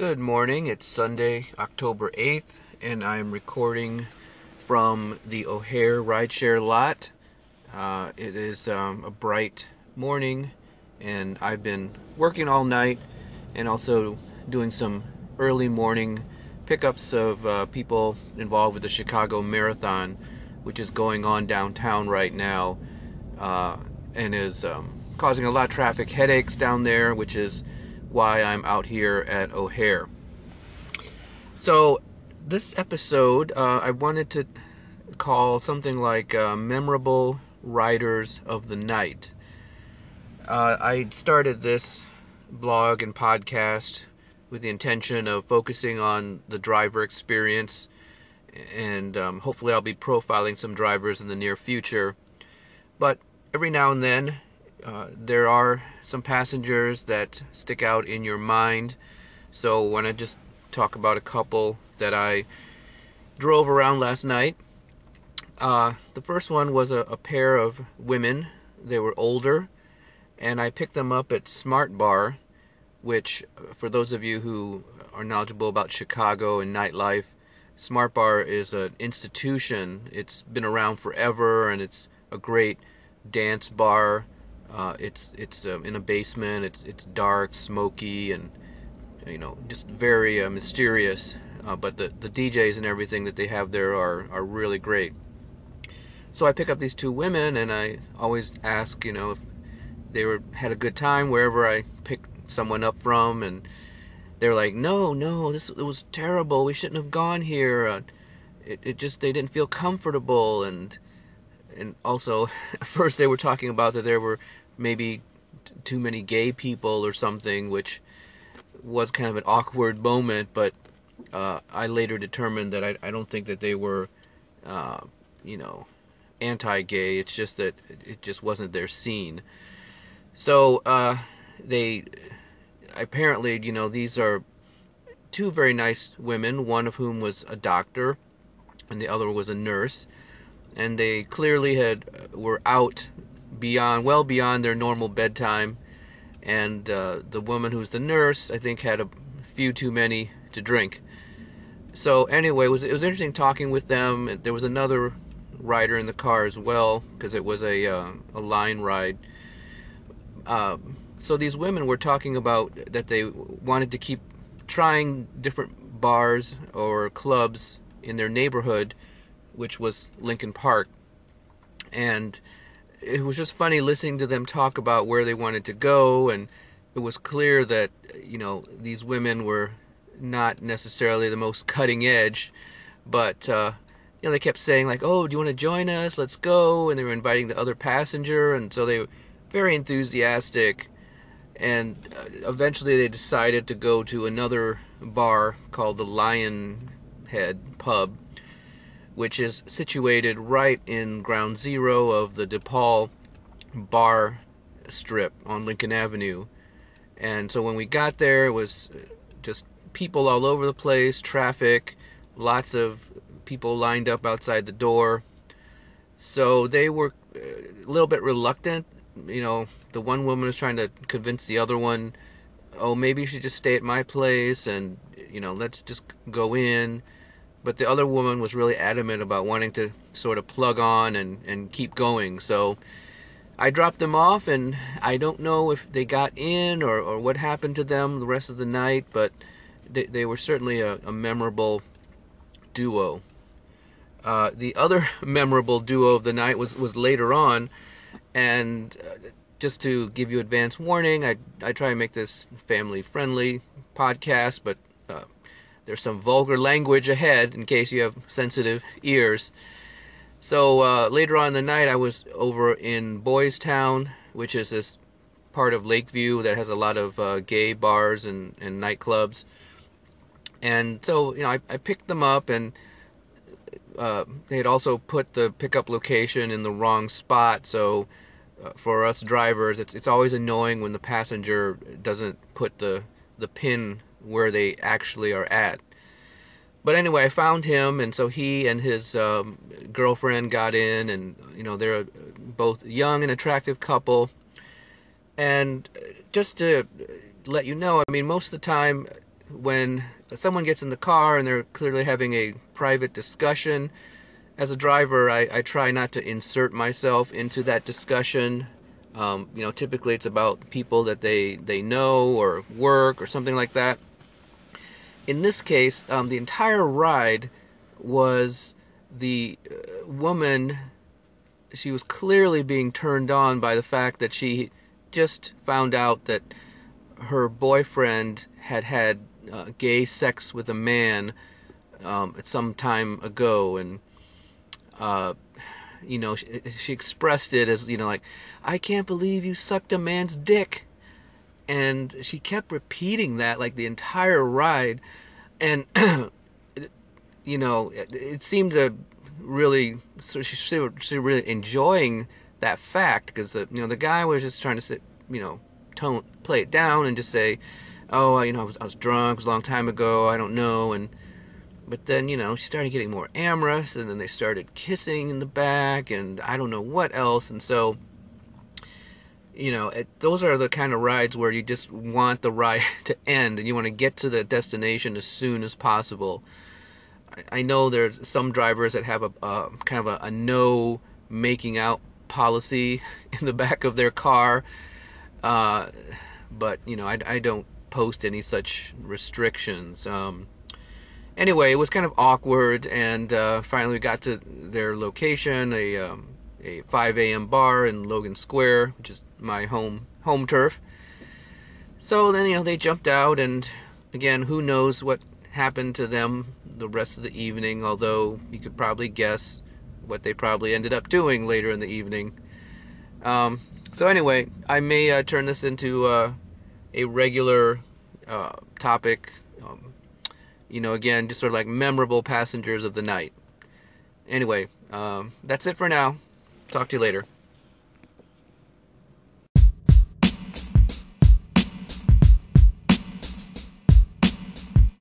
Good 0.00 0.18
morning. 0.18 0.66
It's 0.66 0.86
Sunday, 0.86 1.48
October 1.58 2.10
8th, 2.12 2.54
and 2.80 3.04
I'm 3.04 3.30
recording 3.30 4.06
from 4.66 5.20
the 5.26 5.44
O'Hare 5.46 6.02
rideshare 6.02 6.66
lot. 6.66 7.10
Uh, 7.74 8.12
it 8.16 8.34
is 8.34 8.66
um, 8.66 9.04
a 9.04 9.10
bright 9.10 9.66
morning, 9.96 10.52
and 11.02 11.36
I've 11.42 11.62
been 11.62 11.90
working 12.16 12.48
all 12.48 12.64
night 12.64 12.98
and 13.54 13.68
also 13.68 14.16
doing 14.48 14.70
some 14.70 15.04
early 15.38 15.68
morning 15.68 16.24
pickups 16.64 17.12
of 17.12 17.44
uh, 17.44 17.66
people 17.66 18.16
involved 18.38 18.72
with 18.72 18.82
the 18.82 18.88
Chicago 18.88 19.42
Marathon, 19.42 20.16
which 20.62 20.80
is 20.80 20.88
going 20.88 21.26
on 21.26 21.46
downtown 21.46 22.08
right 22.08 22.32
now 22.32 22.78
uh, 23.38 23.76
and 24.14 24.34
is 24.34 24.64
um, 24.64 24.98
causing 25.18 25.44
a 25.44 25.50
lot 25.50 25.64
of 25.64 25.70
traffic 25.70 26.08
headaches 26.08 26.56
down 26.56 26.84
there, 26.84 27.14
which 27.14 27.36
is 27.36 27.62
why 28.10 28.42
I'm 28.42 28.64
out 28.64 28.86
here 28.86 29.24
at 29.28 29.52
O'Hare. 29.52 30.08
So, 31.56 32.00
this 32.46 32.76
episode 32.78 33.52
uh, 33.56 33.78
I 33.78 33.90
wanted 33.90 34.30
to 34.30 34.46
call 35.18 35.58
something 35.58 35.98
like 35.98 36.34
uh, 36.34 36.56
Memorable 36.56 37.40
Riders 37.62 38.40
of 38.46 38.68
the 38.68 38.76
Night. 38.76 39.32
Uh, 40.48 40.76
I 40.80 41.06
started 41.10 41.62
this 41.62 42.00
blog 42.50 43.02
and 43.02 43.14
podcast 43.14 44.02
with 44.48 44.62
the 44.62 44.68
intention 44.68 45.28
of 45.28 45.44
focusing 45.44 46.00
on 46.00 46.42
the 46.48 46.58
driver 46.58 47.02
experience, 47.02 47.88
and 48.74 49.16
um, 49.16 49.40
hopefully, 49.40 49.72
I'll 49.72 49.80
be 49.80 49.94
profiling 49.94 50.58
some 50.58 50.74
drivers 50.74 51.20
in 51.20 51.28
the 51.28 51.36
near 51.36 51.56
future. 51.56 52.16
But 52.98 53.18
every 53.54 53.70
now 53.70 53.92
and 53.92 54.02
then, 54.02 54.38
uh, 54.84 55.08
there 55.14 55.48
are 55.48 55.82
some 56.02 56.22
passengers 56.22 57.04
that 57.04 57.42
stick 57.52 57.82
out 57.82 58.06
in 58.06 58.24
your 58.24 58.38
mind. 58.38 58.96
So, 59.52 59.82
when 59.82 60.06
I 60.06 60.12
just 60.12 60.36
talk 60.70 60.94
about 60.94 61.16
a 61.16 61.20
couple 61.20 61.78
that 61.98 62.14
I 62.14 62.44
drove 63.38 63.68
around 63.68 64.00
last 64.00 64.24
night. 64.24 64.56
Uh, 65.58 65.94
the 66.14 66.20
first 66.20 66.50
one 66.50 66.72
was 66.72 66.90
a, 66.90 66.98
a, 67.00 67.16
pair 67.16 67.56
of 67.56 67.80
women. 67.98 68.46
They 68.82 68.98
were 68.98 69.14
older, 69.16 69.68
and 70.38 70.60
I 70.60 70.70
picked 70.70 70.94
them 70.94 71.12
up 71.12 71.32
at 71.32 71.48
Smart 71.48 71.96
Bar, 71.96 72.38
which, 73.02 73.44
for 73.74 73.88
those 73.88 74.12
of 74.12 74.22
you 74.22 74.40
who 74.40 74.84
are 75.12 75.24
knowledgeable 75.24 75.68
about 75.68 75.90
Chicago 75.90 76.60
and 76.60 76.74
nightlife, 76.74 77.24
Smart 77.76 78.14
Bar 78.14 78.40
is 78.42 78.72
an 78.72 78.94
institution. 78.98 80.08
It's 80.12 80.42
been 80.42 80.64
around 80.64 80.96
forever, 80.96 81.70
and 81.70 81.82
it's 81.82 82.08
a 82.30 82.38
great 82.38 82.78
dance 83.28 83.68
bar. 83.68 84.26
Uh, 84.72 84.94
it's 84.98 85.32
it's 85.36 85.64
um, 85.64 85.84
in 85.84 85.96
a 85.96 86.00
basement. 86.00 86.64
It's 86.64 86.84
it's 86.84 87.04
dark, 87.04 87.54
smoky, 87.54 88.32
and 88.32 88.50
you 89.26 89.38
know 89.38 89.58
just 89.68 89.86
very 89.86 90.42
uh, 90.42 90.50
mysterious. 90.50 91.34
Uh, 91.66 91.76
but 91.76 91.96
the 91.96 92.12
the 92.20 92.28
DJs 92.28 92.76
and 92.76 92.86
everything 92.86 93.24
that 93.24 93.36
they 93.36 93.48
have 93.48 93.72
there 93.72 93.94
are 93.94 94.28
are 94.30 94.44
really 94.44 94.78
great. 94.78 95.12
So 96.32 96.46
I 96.46 96.52
pick 96.52 96.70
up 96.70 96.78
these 96.78 96.94
two 96.94 97.10
women, 97.10 97.56
and 97.56 97.72
I 97.72 97.98
always 98.18 98.54
ask, 98.62 99.04
you 99.04 99.12
know, 99.12 99.32
if 99.32 99.38
they 100.12 100.24
were 100.24 100.42
had 100.52 100.70
a 100.70 100.76
good 100.76 100.94
time 100.94 101.30
wherever 101.30 101.68
I 101.68 101.84
pick 102.04 102.20
someone 102.46 102.84
up 102.84 103.02
from, 103.02 103.42
and 103.42 103.66
they're 104.38 104.54
like, 104.54 104.74
no, 104.74 105.12
no, 105.12 105.52
this 105.52 105.68
it 105.70 105.82
was 105.82 106.04
terrible. 106.12 106.64
We 106.64 106.72
shouldn't 106.72 106.96
have 106.96 107.10
gone 107.10 107.42
here. 107.42 107.86
Uh, 107.86 108.00
it 108.64 108.80
it 108.82 108.96
just 108.96 109.20
they 109.20 109.32
didn't 109.32 109.52
feel 109.52 109.66
comfortable, 109.66 110.62
and 110.62 110.96
and 111.76 111.96
also 112.04 112.48
first 112.84 113.18
they 113.18 113.26
were 113.26 113.36
talking 113.36 113.68
about 113.68 113.94
that 113.94 114.04
there 114.04 114.20
were 114.20 114.38
maybe 114.80 115.20
too 115.84 116.00
many 116.00 116.22
gay 116.22 116.50
people 116.50 117.04
or 117.06 117.12
something, 117.12 117.70
which 117.70 118.00
was 118.82 119.10
kind 119.10 119.28
of 119.28 119.36
an 119.36 119.44
awkward 119.46 120.02
moment. 120.02 120.48
But 120.54 120.72
uh, 121.32 121.60
I 121.72 121.86
later 121.86 122.18
determined 122.18 122.72
that 122.72 122.82
I, 122.82 122.96
I 123.02 123.10
don't 123.10 123.28
think 123.28 123.46
that 123.46 123.60
they 123.60 123.74
were, 123.74 124.08
uh, 124.64 125.00
you 125.44 125.58
know, 125.58 125.86
anti-gay. 126.40 127.18
It's 127.18 127.32
just 127.32 127.58
that 127.58 127.74
it 127.88 128.22
just 128.22 128.42
wasn't 128.42 128.72
their 128.72 128.88
scene. 128.88 129.42
So 130.34 130.82
uh, 130.86 131.18
they 131.62 132.04
apparently, 132.96 133.60
you 133.62 133.72
know, 133.72 133.88
these 133.88 134.18
are 134.18 134.42
two 135.30 135.50
very 135.50 135.74
nice 135.74 136.12
women. 136.18 136.66
One 136.66 136.86
of 136.86 136.94
whom 136.94 137.20
was 137.20 137.44
a 137.48 137.56
doctor, 137.56 138.16
and 138.88 139.00
the 139.00 139.08
other 139.08 139.30
was 139.30 139.48
a 139.48 139.54
nurse. 139.54 140.06
And 140.76 140.98
they 140.98 141.24
clearly 141.24 141.76
had 141.76 142.32
were 142.32 142.62
out 142.64 143.08
beyond, 143.58 144.04
well 144.04 144.24
beyond 144.24 144.64
their 144.64 144.74
normal 144.74 145.08
bedtime. 145.08 145.78
And 146.42 146.88
uh, 146.88 147.20
the 147.28 147.40
woman 147.40 147.72
who's 147.72 147.90
the 147.90 148.00
nurse, 148.00 148.50
I 148.50 148.58
think, 148.58 148.80
had 148.80 149.00
a 149.00 149.08
few 149.54 149.72
too 149.72 149.90
many 149.90 150.30
to 150.52 150.62
drink. 150.62 151.02
So 151.92 152.24
anyway, 152.24 152.66
it 152.66 152.68
was 152.68 152.84
it 152.84 152.92
was 152.92 153.02
interesting 153.02 153.32
talking 153.32 153.70
with 153.70 153.88
them. 153.88 154.40
There 154.42 154.52
was 154.52 154.64
another 154.64 155.12
rider 155.58 155.98
in 155.98 156.06
the 156.06 156.12
car 156.12 156.46
as 156.46 156.56
well 156.56 157.04
because 157.14 157.34
it 157.34 157.44
was 157.44 157.62
a 157.62 157.86
uh, 157.86 158.12
a 158.34 158.40
line 158.40 158.80
ride. 158.80 159.18
Um, 160.46 160.96
so 161.18 161.36
these 161.36 161.56
women 161.56 161.86
were 161.86 161.96
talking 161.96 162.36
about 162.36 162.72
that 162.92 163.08
they 163.08 163.24
wanted 163.24 163.90
to 163.90 163.98
keep 163.98 164.20
trying 164.66 165.26
different 165.40 166.00
bars 166.00 166.54
or 166.72 167.10
clubs 167.10 167.78
in 168.02 168.16
their 168.16 168.28
neighborhood, 168.28 168.94
which 169.52 169.78
was 169.78 170.06
Lincoln 170.18 170.52
Park, 170.52 170.88
and 171.92 172.40
it 173.02 173.24
was 173.24 173.36
just 173.36 173.52
funny 173.52 173.80
listening 173.80 174.18
to 174.18 174.26
them 174.26 174.44
talk 174.46 174.78
about 174.78 175.06
where 175.06 175.24
they 175.24 175.34
wanted 175.34 175.64
to 175.64 175.72
go 175.72 176.28
and 176.30 176.48
it 176.94 176.98
was 176.98 177.16
clear 177.16 177.64
that 177.64 177.90
you 178.22 178.38
know 178.38 178.64
these 178.80 179.04
women 179.04 179.44
were 179.44 179.70
not 180.18 180.60
necessarily 180.60 181.28
the 181.28 181.36
most 181.36 181.66
cutting 181.66 182.06
edge 182.06 182.52
but 183.06 183.48
uh, 183.48 183.72
you 184.20 184.28
know 184.28 184.32
they 184.32 184.38
kept 184.38 184.58
saying 184.58 184.86
like 184.86 185.02
oh 185.02 185.26
do 185.26 185.34
you 185.34 185.38
want 185.38 185.48
to 185.48 185.54
join 185.54 185.88
us? 185.88 186.18
Let's 186.18 186.36
go 186.36 186.90
and 186.90 186.98
they 186.98 187.04
were 187.04 187.12
inviting 187.12 187.48
the 187.48 187.58
other 187.58 187.74
passenger 187.74 188.54
and 188.54 188.72
so 188.72 188.84
they 188.84 189.00
were 189.00 189.08
very 189.50 189.74
enthusiastic 189.74 190.88
and 191.56 191.96
uh, 192.16 192.48
eventually 192.48 192.96
they 192.96 193.08
decided 193.08 193.66
to 193.66 193.74
go 193.74 194.02
to 194.04 194.26
another 194.26 194.78
bar 195.00 195.56
called 195.70 195.98
the 195.98 196.04
lion 196.04 196.90
head 197.26 197.78
pub 197.78 198.16
which 199.20 199.38
is 199.38 199.62
situated 199.66 200.38
right 200.38 200.80
in 200.86 201.20
ground 201.20 201.54
zero 201.58 202.10
of 202.10 202.36
the 202.36 202.46
DePaul 202.46 203.10
bar 203.74 204.40
strip 204.88 205.34
on 205.44 205.66
Lincoln 205.66 205.92
Avenue. 205.92 206.46
And 207.18 207.50
so 207.50 207.60
when 207.60 207.74
we 207.74 207.84
got 207.84 208.16
there, 208.16 208.46
it 208.46 208.52
was 208.52 208.88
uh, 208.94 208.98
just 209.42 209.66
people 209.92 210.26
all 210.26 210.46
over 210.46 210.64
the 210.64 210.72
place, 210.72 211.20
traffic, 211.20 211.98
lots 212.34 212.72
of 212.72 213.10
people 213.44 213.76
lined 213.76 214.08
up 214.08 214.24
outside 214.24 214.64
the 214.64 214.72
door. 214.72 215.22
So 216.16 216.66
they 216.66 216.88
were 216.88 217.12
uh, 217.36 217.40
a 217.86 217.90
little 217.90 218.06
bit 218.06 218.22
reluctant. 218.22 218.86
You 219.26 219.42
know, 219.42 219.66
the 219.92 220.00
one 220.00 220.24
woman 220.24 220.46
was 220.46 220.56
trying 220.56 220.76
to 220.76 220.88
convince 221.08 221.44
the 221.44 221.58
other 221.58 221.76
one, 221.76 222.14
oh, 222.78 222.94
maybe 222.94 223.20
you 223.20 223.26
should 223.26 223.42
just 223.42 223.56
stay 223.56 223.76
at 223.76 223.82
my 223.82 224.02
place 224.02 224.66
and, 224.66 224.96
you 225.30 225.42
know, 225.42 225.52
let's 225.52 225.82
just 225.82 226.04
go 226.30 226.56
in 226.56 227.02
but 227.62 227.76
the 227.76 227.88
other 227.88 228.06
woman 228.06 228.40
was 228.40 228.54
really 228.54 228.76
adamant 228.76 229.22
about 229.22 229.44
wanting 229.44 229.72
to 229.72 229.92
sort 230.12 230.38
of 230.38 230.46
plug 230.46 230.78
on 230.78 231.16
and, 231.16 231.44
and 231.46 231.70
keep 231.70 231.94
going. 231.94 232.40
So 232.40 232.78
I 233.58 233.70
dropped 233.70 233.98
them 233.98 234.14
off, 234.14 234.48
and 234.48 234.76
I 235.02 235.18
don't 235.18 235.40
know 235.40 235.70
if 235.70 235.90
they 235.92 236.04
got 236.04 236.32
in 236.36 236.82
or, 236.82 236.98
or 236.98 237.18
what 237.18 237.36
happened 237.36 237.76
to 237.76 237.84
them 237.84 238.20
the 238.20 238.26
rest 238.26 238.48
of 238.48 238.56
the 238.56 238.64
night, 238.64 239.04
but 239.12 239.32
they, 239.88 240.06
they 240.06 240.24
were 240.24 240.38
certainly 240.38 240.80
a, 240.80 240.94
a 241.04 241.12
memorable 241.12 241.82
duo. 242.72 243.20
Uh, 244.24 244.50
the 244.54 244.74
other 244.76 245.08
memorable 245.22 245.80
duo 245.80 246.14
of 246.14 246.24
the 246.24 246.32
night 246.32 246.58
was, 246.58 246.76
was 246.76 246.96
later 246.96 247.34
on, 247.34 247.68
and 248.34 248.96
uh, 249.04 249.28
just 249.58 249.82
to 249.82 250.08
give 250.10 250.30
you 250.30 250.40
advance 250.40 250.78
warning, 250.78 251.24
I, 251.24 251.36
I 251.62 251.72
try 251.72 251.90
and 251.90 251.98
make 251.98 252.14
this 252.14 252.46
family 252.66 253.02
friendly 253.02 253.60
podcast, 253.94 254.60
but 254.64 254.78
there's 255.90 256.00
some 256.00 256.20
vulgar 256.20 256.56
language 256.56 257.08
ahead 257.08 257.52
in 257.52 257.66
case 257.66 257.90
you 257.90 258.00
have 258.02 258.14
sensitive 258.28 258.80
ears. 259.02 259.50
So 260.40 260.82
uh, 260.82 261.08
later 261.08 261.36
on 261.36 261.48
in 261.48 261.52
the 261.52 261.62
night, 261.62 261.88
I 261.88 261.96
was 261.96 262.24
over 262.32 262.72
in 262.72 263.18
Boys 263.18 263.58
Town, 263.58 264.12
which 264.32 264.54
is 264.54 264.70
this 264.70 264.98
part 265.52 265.74
of 265.74 265.84
Lakeview 265.84 266.44
that 266.44 266.56
has 266.56 266.68
a 266.68 266.76
lot 266.76 266.96
of 266.96 267.18
uh, 267.18 267.40
gay 267.40 267.72
bars 267.72 268.24
and, 268.24 268.54
and 268.60 268.80
nightclubs. 268.80 269.42
And 270.62 271.04
so, 271.04 271.34
you 271.34 271.42
know, 271.42 271.50
I, 271.50 271.58
I 271.68 271.76
picked 271.76 272.06
them 272.06 272.22
up, 272.22 272.50
and 272.50 272.72
uh, 273.98 274.26
they 274.46 274.58
had 274.58 274.66
also 274.66 274.98
put 274.98 275.34
the 275.34 275.52
pickup 275.58 275.88
location 275.88 276.52
in 276.52 276.62
the 276.62 276.70
wrong 276.70 277.08
spot. 277.08 277.66
So 277.66 278.06
uh, 278.64 278.70
for 278.76 279.04
us 279.04 279.22
drivers, 279.22 279.80
it's 279.80 279.96
it's 279.96 280.06
always 280.06 280.34
annoying 280.34 280.82
when 280.82 280.92
the 280.92 281.00
passenger 281.00 281.80
doesn't 282.00 282.38
put 282.54 282.78
the 282.78 283.02
the 283.38 283.48
pin 283.48 284.02
where 284.24 284.50
they 284.50 284.76
actually 284.76 285.32
are 285.32 285.46
at. 285.46 285.80
But 286.82 286.94
anyway, 286.94 287.24
I 287.24 287.28
found 287.28 287.64
him, 287.64 288.00
and 288.00 288.14
so 288.14 288.28
he 288.28 288.66
and 288.66 288.80
his 288.80 289.14
um, 289.14 289.58
girlfriend 289.92 290.50
got 290.50 290.74
in, 290.74 291.10
and 291.10 291.36
you 291.54 291.62
know 291.62 291.76
they're 291.76 292.04
both 292.04 292.84
young 292.84 293.22
and 293.22 293.30
attractive 293.30 293.80
couple. 293.80 294.30
And 295.36 295.88
just 296.32 296.56
to 296.56 296.86
let 297.46 297.66
you 297.66 297.74
know, 297.74 298.02
I 298.06 298.10
mean, 298.10 298.26
most 298.26 298.46
of 298.46 298.50
the 298.52 298.58
time, 298.58 299.06
when 299.50 300.04
someone 300.34 300.64
gets 300.64 300.82
in 300.82 300.90
the 300.90 300.96
car 300.96 301.38
and 301.38 301.46
they're 301.46 301.64
clearly 301.64 302.04
having 302.04 302.34
a 302.34 302.54
private 302.74 303.12
discussion, 303.12 303.90
as 304.56 304.70
a 304.70 304.76
driver, 304.76 305.30
I, 305.30 305.48
I 305.50 305.62
try 305.62 305.90
not 305.90 306.12
to 306.12 306.26
insert 306.26 306.72
myself 306.72 307.32
into 307.32 307.62
that 307.64 307.84
discussion. 307.84 308.66
Um, 309.14 309.48
you 309.54 309.62
know, 309.62 309.72
typically 309.72 310.14
it's 310.14 310.26
about 310.26 310.70
people 310.70 311.04
that 311.04 311.20
they, 311.20 311.56
they 311.56 311.82
know 311.82 312.28
or 312.28 312.64
work 312.76 313.20
or 313.20 313.26
something 313.26 313.56
like 313.56 313.72
that. 313.72 313.98
In 315.26 315.42
this 315.42 315.62
case, 315.62 316.04
um, 316.08 316.28
the 316.28 316.36
entire 316.36 316.86
ride 316.86 317.50
was 317.98 318.74
the 319.16 319.58
uh, 319.70 320.06
woman, 320.06 320.78
she 321.72 321.90
was 321.90 322.02
clearly 322.02 322.62
being 322.62 322.92
turned 322.92 323.30
on 323.30 323.60
by 323.60 323.74
the 323.74 323.82
fact 323.82 324.18
that 324.20 324.32
she 324.32 324.70
just 325.10 325.52
found 325.64 325.94
out 325.94 326.24
that 326.24 326.42
her 327.18 327.48
boyfriend 327.48 328.46
had 328.60 328.84
had 328.84 329.20
uh, 329.52 329.66
gay 329.78 330.04
sex 330.04 330.54
with 330.54 330.68
a 330.68 330.74
man 330.74 331.32
um, 332.02 332.34
at 332.38 332.46
some 332.46 332.72
time 332.72 333.20
ago, 333.22 333.76
and 333.76 334.00
uh, 334.98 335.34
you 336.02 336.18
know, 336.18 336.36
she, 336.36 336.62
she, 336.78 336.92
expressed 336.92 337.52
it 337.52 337.68
as, 337.68 337.88
you 337.88 337.96
know, 337.96 338.06
like, 338.06 338.22
I 338.64 338.78
can't 338.78 339.06
believe 339.06 339.44
you 339.44 339.54
sucked 339.54 339.92
a 339.92 339.98
man's 339.98 340.36
dick. 340.36 340.86
And 341.70 342.16
she 342.22 342.40
kept 342.40 342.72
repeating 342.72 343.36
that 343.36 343.60
like 343.60 343.76
the 343.76 343.86
entire 343.86 344.44
ride. 344.44 345.00
And, 345.60 345.86
you 347.44 347.58
know, 347.58 347.90
it, 347.90 348.12
it, 348.12 348.42
seemed 348.42 348.72
to 348.72 348.92
really, 349.38 349.98
so 350.18 350.42
she, 350.42 350.56
she, 350.56 350.88
she 350.98 351.18
really 351.18 351.48
enjoying 351.48 352.26
that 352.58 352.80
fact 352.80 353.26
because 353.26 353.52
the, 353.52 353.68
you 353.70 353.80
know, 353.80 353.86
the 353.86 353.96
guy 353.96 354.24
was 354.24 354.42
just 354.42 354.60
trying 354.60 354.74
to 354.74 354.82
sit, 354.82 355.00
you 355.30 355.40
know, 355.40 355.60
tone, 355.94 356.24
play 356.42 356.62
it 356.62 356.72
down 356.72 357.06
and 357.06 357.16
just 357.16 357.30
say, 357.30 357.60
oh, 358.10 358.40
you 358.40 358.52
know, 358.52 358.62
I 358.62 358.64
was, 358.64 358.76
I 358.80 358.84
was 358.84 358.96
drunk, 358.96 359.36
it 359.36 359.38
was 359.38 359.46
a 359.46 359.50
long 359.50 359.62
time 359.62 359.88
ago, 359.88 360.28
I 360.28 360.36
don't 360.36 360.56
know. 360.56 360.92
And, 360.92 361.08
but 361.86 362.06
then, 362.06 362.28
you 362.28 362.36
know, 362.36 362.56
she 362.56 362.64
started 362.64 362.90
getting 362.90 363.12
more 363.12 363.28
amorous, 363.36 363.94
and 363.94 364.10
then 364.10 364.18
they 364.18 364.26
started 364.26 364.74
kissing 364.74 365.28
in 365.28 365.38
the 365.38 365.46
back, 365.46 366.10
and 366.10 366.40
I 366.40 366.56
don't 366.56 366.70
know 366.70 366.80
what 366.80 367.14
else. 367.14 367.48
And 367.48 367.62
so, 367.62 367.96
you 369.60 369.72
know, 369.72 369.88
it, 369.90 370.08
those 370.20 370.42
are 370.42 370.56
the 370.56 370.68
kind 370.68 370.92
of 370.92 371.00
rides 371.00 371.36
where 371.36 371.50
you 371.50 371.62
just 371.62 371.90
want 371.90 372.42
the 372.42 372.50
ride 372.50 372.82
to 373.04 373.16
end, 373.26 373.58
and 373.58 373.68
you 373.68 373.74
want 373.74 373.84
to 373.84 373.90
get 373.90 374.16
to 374.18 374.30
the 374.30 374.42
destination 374.42 375.16
as 375.16 375.24
soon 375.24 375.62
as 375.62 375.74
possible. 375.74 376.42
I, 377.36 377.58
I 377.58 377.62
know 377.62 377.90
there's 377.90 378.26
some 378.26 378.52
drivers 378.52 378.94
that 378.94 379.04
have 379.04 379.22
a, 379.22 379.32
a 379.42 379.70
kind 379.84 380.00
of 380.00 380.06
a, 380.06 380.18
a 380.22 380.30
no 380.30 381.00
making 381.28 381.78
out 381.78 382.00
policy 382.28 383.02
in 383.38 383.46
the 383.46 383.52
back 383.52 383.84
of 383.84 383.96
their 383.96 384.10
car, 384.10 384.64
uh, 385.42 385.90
but 386.50 386.80
you 386.86 386.96
know, 386.96 387.06
I, 387.06 387.18
I 387.26 387.38
don't 387.38 387.66
post 387.90 388.24
any 388.24 388.40
such 388.40 388.94
restrictions. 389.02 390.06
Um, 390.06 390.46
anyway, 391.36 391.72
it 391.72 391.76
was 391.76 391.90
kind 391.90 392.06
of 392.06 392.12
awkward, 392.16 392.86
and 392.86 393.32
uh, 393.32 393.62
finally 393.62 393.94
we 393.94 393.98
got 393.98 394.22
to 394.22 394.40
their 394.46 394.96
location, 394.96 395.72
a 395.72 395.96
um, 395.98 396.28
a 396.62 396.82
5 396.82 397.18
a.m. 397.18 397.46
bar 397.46 397.86
in 397.86 398.04
Logan 398.04 398.34
Square, 398.34 398.88
which 398.98 399.10
is 399.10 399.22
my 399.38 399.66
home 399.66 400.06
home 400.22 400.46
turf. 400.46 400.80
So 401.98 402.32
then 402.32 402.46
you 402.46 402.56
know 402.56 402.62
they 402.62 402.76
jumped 402.76 403.08
out, 403.08 403.38
and 403.38 403.68
again, 404.12 404.42
who 404.42 404.62
knows 404.62 405.02
what 405.02 405.20
happened 405.50 405.94
to 405.96 406.06
them 406.06 406.54
the 406.64 406.88
rest 406.88 407.16
of 407.16 407.22
the 407.22 407.40
evening? 407.40 407.84
Although 407.84 408.40
you 408.50 408.58
could 408.58 408.76
probably 408.76 409.08
guess 409.08 409.62
what 410.06 410.22
they 410.22 410.34
probably 410.34 410.74
ended 410.74 410.92
up 410.92 411.08
doing 411.08 411.46
later 411.46 411.70
in 411.70 411.80
the 411.80 411.86
evening. 411.86 412.38
Um, 413.22 413.60
so 413.92 414.08
anyway, 414.08 414.48
I 414.68 414.80
may 414.80 415.10
uh, 415.10 415.22
turn 415.22 415.44
this 415.44 415.64
into 415.64 416.06
uh, 416.06 416.32
a 416.94 417.04
regular 417.04 417.80
uh, 418.26 418.52
topic. 418.78 419.32
Um, 419.62 419.92
you 420.68 420.80
know, 420.80 420.94
again, 420.94 421.28
just 421.28 421.40
sort 421.40 421.48
of 421.48 421.54
like 421.54 421.66
memorable 421.66 422.22
passengers 422.22 422.84
of 422.84 422.94
the 422.94 423.02
night. 423.02 423.32
Anyway, 424.28 424.68
um, 424.92 425.32
that's 425.42 425.66
it 425.66 425.76
for 425.76 425.88
now. 425.88 426.16
Talk 426.70 426.88
to 426.90 426.96
you 426.96 427.00
later. 427.00 427.24